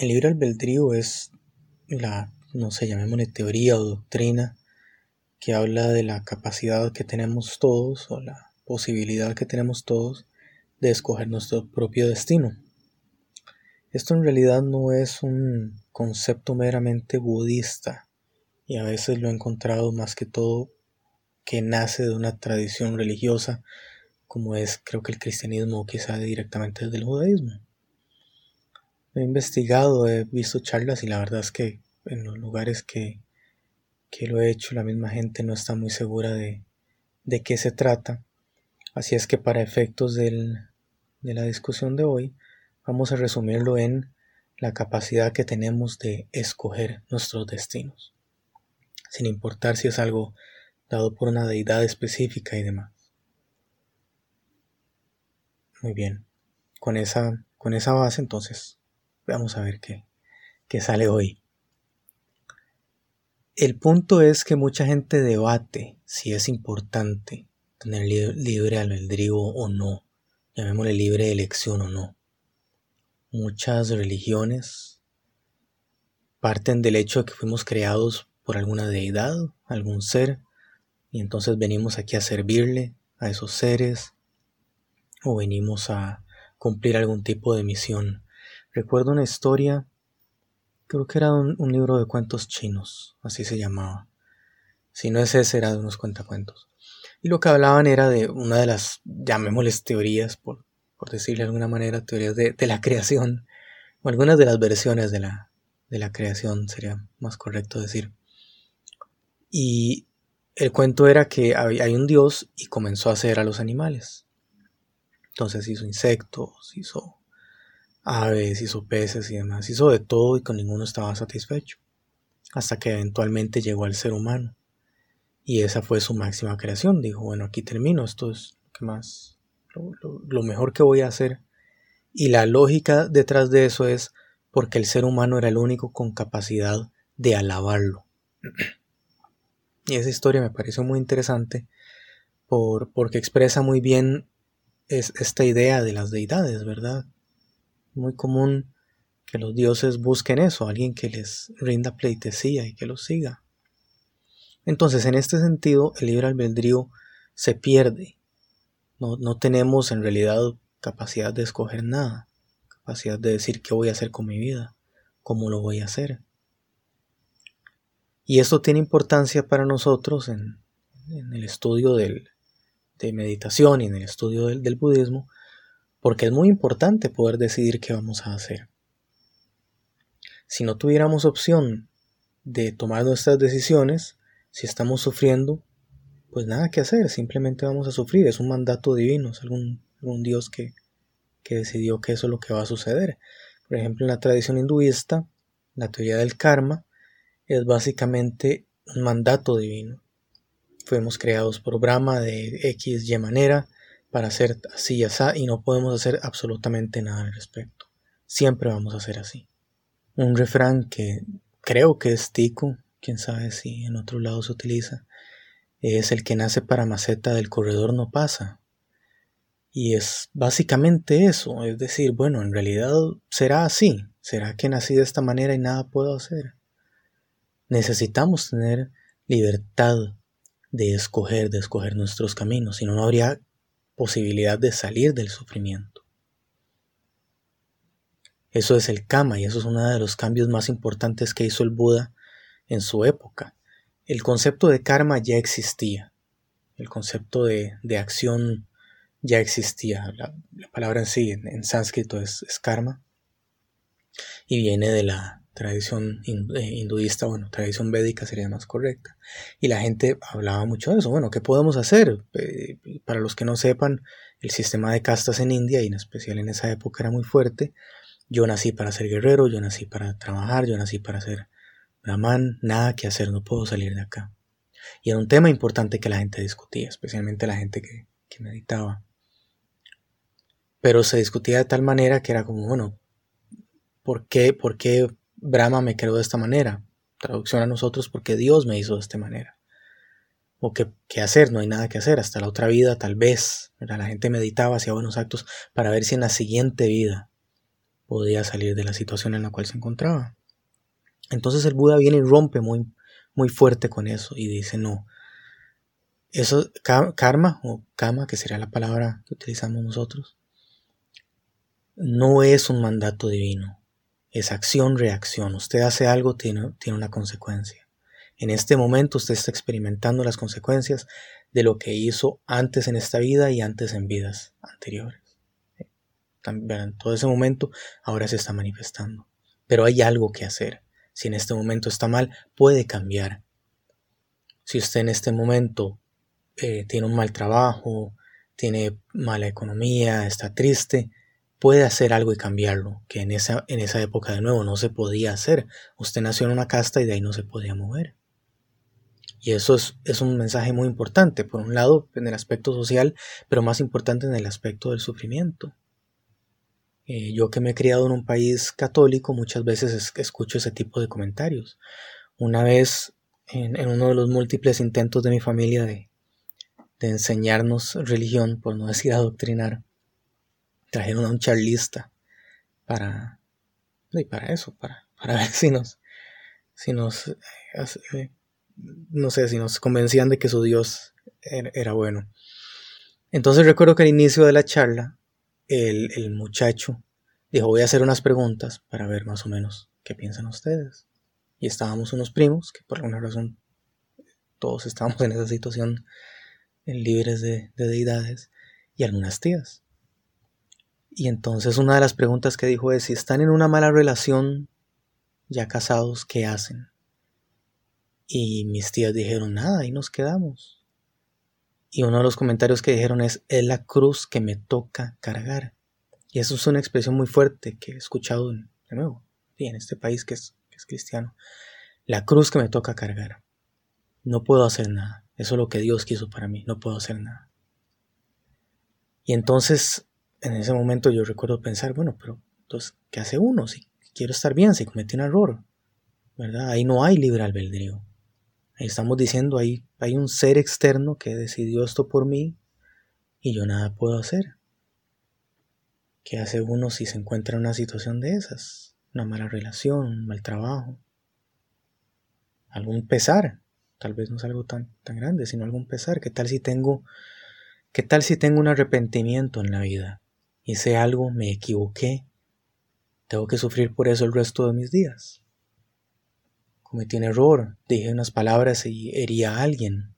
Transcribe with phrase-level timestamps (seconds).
[0.00, 1.30] El libre albedrío es
[1.86, 4.56] la, no sé, llamémosle teoría o doctrina
[5.38, 10.24] que habla de la capacidad que tenemos todos o la posibilidad que tenemos todos
[10.80, 12.56] de escoger nuestro propio destino.
[13.90, 18.08] Esto en realidad no es un concepto meramente budista
[18.66, 20.72] y a veces lo he encontrado más que todo
[21.44, 23.62] que nace de una tradición religiosa
[24.26, 27.60] como es creo que el cristianismo quizá directamente del judaísmo.
[29.12, 33.20] He investigado, he visto charlas y la verdad es que en los lugares que,
[34.08, 36.62] que lo he hecho la misma gente no está muy segura de,
[37.24, 38.22] de qué se trata.
[38.94, 40.58] Así es que para efectos del,
[41.22, 42.36] de la discusión de hoy
[42.86, 44.14] vamos a resumirlo en
[44.58, 48.14] la capacidad que tenemos de escoger nuestros destinos,
[49.08, 50.34] sin importar si es algo
[50.88, 52.92] dado por una deidad específica y demás.
[55.82, 56.26] Muy bien,
[56.78, 58.79] con esa, con esa base entonces
[59.26, 60.06] vamos a ver qué,
[60.68, 61.40] qué sale hoy.
[63.56, 67.46] El punto es que mucha gente debate si es importante
[67.78, 70.04] tener libre albedrío o no,
[70.54, 72.16] llamémosle libre elección o no.
[73.30, 75.00] Muchas religiones
[76.40, 80.40] parten del hecho de que fuimos creados por alguna deidad, algún ser,
[81.10, 84.14] y entonces venimos aquí a servirle a esos seres
[85.24, 86.24] o venimos a
[86.58, 88.24] cumplir algún tipo de misión.
[88.72, 89.84] Recuerdo una historia,
[90.86, 94.06] creo que era un, libro de cuentos chinos, así se llamaba.
[94.92, 96.68] Si no es ese, era de unos cuentacuentos.
[97.20, 100.64] Y lo que hablaban era de una de las, llamémosles teorías, por,
[101.10, 103.46] decirle de alguna manera, teorías de, la creación,
[104.02, 105.50] o algunas de las versiones de la,
[105.88, 108.12] de la creación, sería más correcto decir.
[109.50, 110.06] Y
[110.54, 114.26] el cuento era que hay un dios y comenzó a hacer a los animales.
[115.30, 117.19] Entonces hizo insectos, hizo
[118.02, 121.78] aves, hizo peces y demás, hizo de todo y con ninguno estaba satisfecho,
[122.54, 124.56] hasta que eventualmente llegó al ser humano.
[125.44, 127.00] Y esa fue su máxima creación.
[127.00, 129.38] Dijo, bueno, aquí termino, esto es lo que más,
[129.74, 131.40] lo, mejor que voy a hacer.
[132.12, 134.12] Y la lógica detrás de eso es
[134.50, 138.04] porque el ser humano era el único con capacidad de alabarlo.
[139.86, 141.66] Y esa historia me pareció muy interesante
[142.46, 144.26] por, porque expresa muy bien
[144.88, 147.06] es esta idea de las deidades, ¿verdad?
[148.00, 148.72] Muy común
[149.26, 153.44] que los dioses busquen eso, alguien que les rinda pleitesía y que los siga.
[154.64, 156.90] Entonces, en este sentido, el libre albedrío
[157.34, 158.18] se pierde.
[158.98, 160.40] No, no tenemos en realidad
[160.80, 162.28] capacidad de escoger nada,
[162.68, 164.74] capacidad de decir qué voy a hacer con mi vida,
[165.22, 166.22] cómo lo voy a hacer.
[168.24, 170.58] Y esto tiene importancia para nosotros en,
[171.32, 175.28] el estudio de meditación y en el estudio del, budismo,
[176.00, 178.68] porque es muy importante poder decidir qué vamos a hacer.
[180.46, 181.88] Si no tuviéramos opción
[182.44, 184.16] de tomar nuestras decisiones,
[184.50, 185.62] si estamos sufriendo,
[186.30, 190.22] pues nada que hacer, simplemente vamos a sufrir, es un mandato divino, es algún, algún
[190.22, 190.74] Dios que,
[191.42, 193.18] que decidió que eso es lo que va a suceder.
[193.68, 195.26] Por ejemplo, en la tradición hinduista,
[195.74, 196.84] la teoría del karma
[197.46, 200.02] es básicamente un mandato divino.
[200.86, 203.68] Fuimos creados por Brahma de X, Y manera
[204.10, 207.86] para hacer así y así y no podemos hacer absolutamente nada al respecto.
[208.26, 209.48] Siempre vamos a hacer así.
[210.16, 211.20] Un refrán que
[211.60, 215.06] creo que es tico, quién sabe si en otro lado se utiliza,
[215.80, 218.60] es el que nace para maceta del corredor no pasa.
[219.72, 222.92] Y es básicamente eso, es decir, bueno, en realidad
[223.30, 226.54] será así, será que nací de esta manera y nada puedo hacer.
[227.68, 228.90] Necesitamos tener
[229.28, 229.96] libertad
[230.72, 233.40] de escoger, de escoger nuestros caminos, si no, no habría
[234.00, 236.06] posibilidad de salir del sufrimiento.
[238.50, 241.64] Eso es el kama y eso es uno de los cambios más importantes que hizo
[241.64, 242.14] el Buda
[242.66, 243.54] en su época.
[244.06, 246.14] El concepto de karma ya existía,
[246.78, 248.66] el concepto de, acción
[249.20, 250.10] ya existía.
[250.16, 250.32] La,
[250.72, 253.02] palabra en sí en, sánscrito es karma
[254.46, 259.16] y viene de la, tradición eh, hinduista, bueno, tradición védica sería más correcta.
[259.60, 261.10] Y la gente hablaba mucho de eso.
[261.10, 262.24] Bueno, ¿qué podemos hacer?
[262.34, 264.02] Eh, para los que no sepan,
[264.40, 267.74] el sistema de castas en India, y en especial en esa época, era muy fuerte.
[268.28, 271.48] Yo nací para ser guerrero, yo nací para trabajar, yo nací para ser
[272.02, 274.32] brahman, nada que hacer, no puedo salir de acá.
[275.02, 279.04] Y era un tema importante que la gente discutía, especialmente la gente que, que meditaba.
[280.80, 282.98] Pero se discutía de tal manera que era como, bueno,
[284.02, 285.08] ¿por qué, por qué
[285.40, 286.84] Brahma me creó de esta manera.
[287.18, 289.58] Traducción a nosotros porque Dios me hizo de esta manera.
[290.58, 292.20] O qué, qué hacer, no hay nada que hacer.
[292.20, 293.72] Hasta la otra vida, tal vez.
[293.78, 297.30] La gente meditaba, hacía buenos actos para ver si en la siguiente vida
[298.06, 300.34] podía salir de la situación en la cual se encontraba.
[301.30, 302.92] Entonces el Buda viene y rompe muy,
[303.34, 305.06] muy fuerte con eso y dice, no,
[306.32, 310.36] eso, karma o kama, que sería la palabra que utilizamos nosotros,
[311.96, 313.79] no es un mandato divino,
[314.30, 315.54] es acción-reacción.
[315.54, 317.88] Usted hace algo, tiene, tiene una consecuencia.
[318.36, 321.06] En este momento usted está experimentando las consecuencias
[321.52, 325.20] de lo que hizo antes en esta vida y antes en vidas anteriores.
[326.44, 327.70] En todo ese momento
[328.02, 329.26] ahora se está manifestando.
[329.66, 330.82] Pero hay algo que hacer.
[331.12, 333.42] Si en este momento está mal, puede cambiar.
[334.64, 336.00] Si usted en este momento
[336.56, 338.14] eh, tiene un mal trabajo,
[338.56, 341.10] tiene mala economía, está triste,
[341.60, 344.90] puede hacer algo y cambiarlo, que en esa, en esa época de nuevo no se
[344.90, 345.66] podía hacer.
[345.96, 348.16] Usted nació en una casta y de ahí no se podía mover.
[349.42, 353.14] Y eso es, un mensaje muy importante, por un lado en el aspecto social,
[353.48, 355.74] pero más importante en el aspecto del sufrimiento.
[357.06, 361.00] Eh, yo que me he criado en un país católico, muchas veces escucho ese tipo
[361.00, 361.78] de comentarios.
[362.36, 363.14] Una vez,
[363.48, 366.08] en, uno de los múltiples intentos de mi familia de,
[367.00, 369.84] enseñarnos religión, por no decir adoctrinar,
[370.90, 372.10] trajeron a un charlista
[372.84, 373.40] para,
[374.28, 375.98] para eso, para, para ver si nos,
[376.74, 377.28] si nos
[378.12, 378.30] eh,
[379.10, 382.28] no sé, si nos convencían de que su Dios era, bueno.
[383.30, 385.18] Entonces recuerdo que al inicio de la charla,
[385.68, 387.02] el, el, muchacho
[387.50, 391.06] dijo, voy a hacer unas preguntas para ver más o menos qué piensan ustedes.
[391.58, 393.58] Y estábamos unos primos, que por alguna razón
[394.58, 396.06] todos estábamos en esa situación
[396.86, 398.50] libres de deidades,
[398.96, 399.82] y algunas tías.
[401.10, 404.68] Y entonces una de las preguntas que dijo es, si están en una mala relación,
[405.48, 406.88] ya casados, ¿qué hacen?
[408.26, 410.84] Y mis tías dijeron, nada, ahí nos quedamos.
[411.90, 415.74] Y uno de los comentarios que dijeron es, es la cruz que me toca cargar.
[416.30, 419.24] Y eso es una expresión muy fuerte que he escuchado de nuevo,
[419.58, 421.34] en este país que es, que es cristiano.
[422.06, 423.42] La cruz que me toca cargar.
[424.22, 425.24] No puedo hacer nada.
[425.34, 426.64] Eso es lo que Dios quiso para mí.
[426.68, 427.50] No puedo hacer nada.
[429.24, 430.06] Y entonces,
[430.40, 433.66] en ese momento yo recuerdo pensar, bueno, pero entonces, ¿qué hace uno?
[433.66, 435.62] Si quiero estar bien, si cometí un error,
[436.36, 436.70] ¿verdad?
[436.70, 438.02] Ahí no hay libre albedrío.
[438.78, 442.56] Estamos diciendo ahí hay un ser externo que decidió esto por mí
[443.40, 444.56] y yo nada puedo hacer.
[446.24, 448.96] ¿Qué hace uno si se encuentra en una situación de esas?
[449.12, 450.98] Una mala relación, un mal trabajo,
[452.68, 453.60] algún pesar.
[453.98, 456.20] Tal vez no es algo tan, tan grande, sino algún pesar.
[456.20, 457.04] ¿Qué tal si tengo,
[457.92, 460.19] qué tal si tengo un arrepentimiento en la vida?
[460.70, 462.24] Hice algo, me equivoqué.
[463.28, 465.40] Tengo que sufrir por eso el resto de mis días
[466.90, 470.12] cometí un error, dije unas palabras y hería a alguien.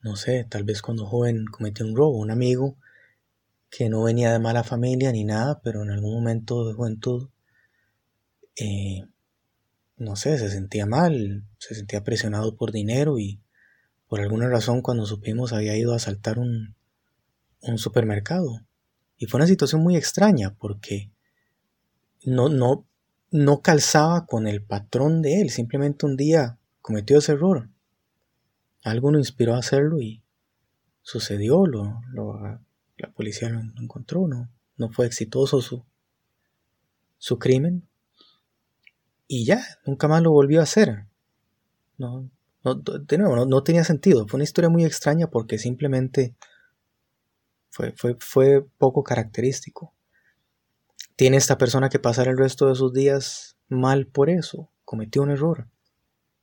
[0.00, 2.78] No sé, tal vez cuando joven cometí un robo, un amigo
[3.68, 7.28] que no venía de mala familia ni nada, pero en algún momento de juventud,
[8.56, 9.04] eh,
[9.98, 13.42] no sé, se sentía mal, se sentía presionado por dinero y
[14.08, 16.74] por alguna razón cuando supimos había ido a asaltar un,
[17.62, 18.60] un supermercado.
[19.16, 21.10] Y fue una situación muy extraña porque
[22.24, 22.86] no, no,
[23.30, 27.68] no calzaba con el patrón de él, simplemente un día cometió ese error.
[28.82, 30.22] Algo lo inspiró a hacerlo y
[31.02, 32.00] sucedió, lo,
[32.96, 35.84] la policía lo, encontró, no, no fue exitoso su,
[37.18, 37.88] su crimen
[39.26, 41.06] y ya, nunca más lo volvió a hacer.
[41.98, 42.30] No,
[42.64, 46.34] de nuevo, no, tenía sentido, fue una historia muy extraña porque simplemente
[47.70, 49.94] fue, fue, fue poco característico.
[51.16, 54.70] ¿Tiene esta persona que pasar el resto de sus días mal por eso?
[54.84, 55.68] Cometió un error.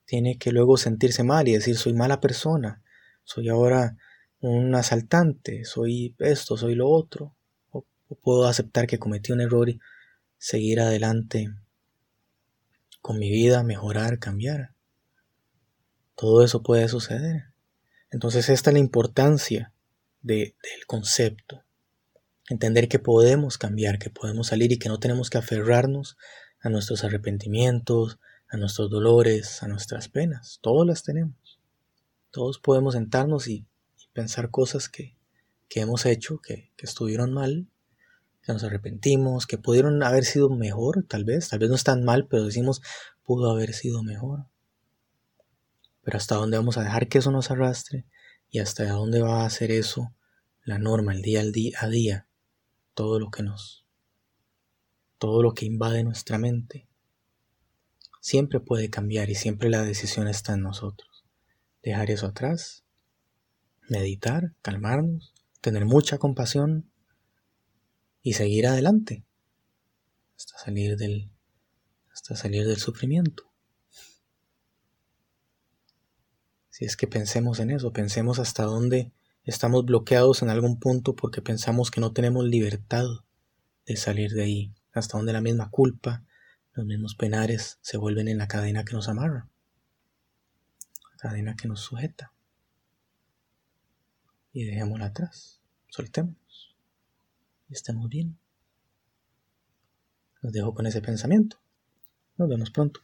[0.05, 2.83] Tiene que luego sentirse mal y decir soy mala persona,
[3.23, 3.97] soy ahora
[4.39, 7.35] un asaltante, soy esto, soy lo otro.
[7.71, 7.85] O,
[8.21, 9.79] puedo aceptar que cometí un error y
[10.37, 11.49] seguir adelante
[13.01, 14.73] con mi vida, mejorar, cambiar.
[16.15, 17.45] Todo eso puede suceder.
[18.11, 19.73] Entonces esta es la importancia
[20.25, 20.55] del
[20.87, 21.63] concepto.
[22.49, 26.17] Entender que podemos cambiar, que podemos salir y que no tenemos que aferrarnos
[26.61, 30.59] a nuestros arrepentimientos, a nuestros dolores, a nuestras penas.
[30.61, 31.59] Todos las tenemos.
[32.31, 33.65] Todos podemos sentarnos y,
[34.13, 35.17] pensar cosas que,
[35.75, 37.67] hemos hecho, que, que estuvieron mal,
[38.41, 41.49] que nos arrepentimos, que pudieron haber sido mejor, tal vez.
[41.49, 42.81] Tal vez no están mal, pero decimos,
[43.23, 44.45] pudo haber sido mejor.
[46.01, 48.05] Pero hasta dónde vamos a dejar que eso nos arrastre
[48.55, 50.13] y hasta dónde va a hacer eso
[50.63, 52.27] la norma, el día, al día a día
[52.93, 53.85] todo lo que nos,
[55.17, 56.87] todo lo que invade nuestra mente,
[58.21, 61.25] siempre puede cambiar y siempre la decisión está en nosotros.
[61.83, 62.85] Dejar eso atrás,
[63.89, 66.89] meditar, calmarnos, tener mucha compasión
[68.21, 69.25] y seguir adelante
[70.37, 71.29] hasta salir del
[72.13, 73.51] hasta salir del sufrimiento.
[76.75, 79.13] Si es que pensemos en eso, pensemos hasta dónde
[79.43, 83.05] estamos bloqueados en algún punto porque pensamos que no tenemos libertad
[83.85, 86.25] de salir de ahí, hasta donde la misma culpa,
[86.73, 89.47] los mismos penares se vuelven en la cadena que nos amarra,
[91.11, 92.33] la cadena que nos sujeta.
[94.51, 96.75] Y dejémosla atrás, soltémonos
[97.69, 98.37] y estemos bien.
[100.41, 101.57] Los dejo con ese pensamiento.
[102.35, 102.99] Nos vemos pronto.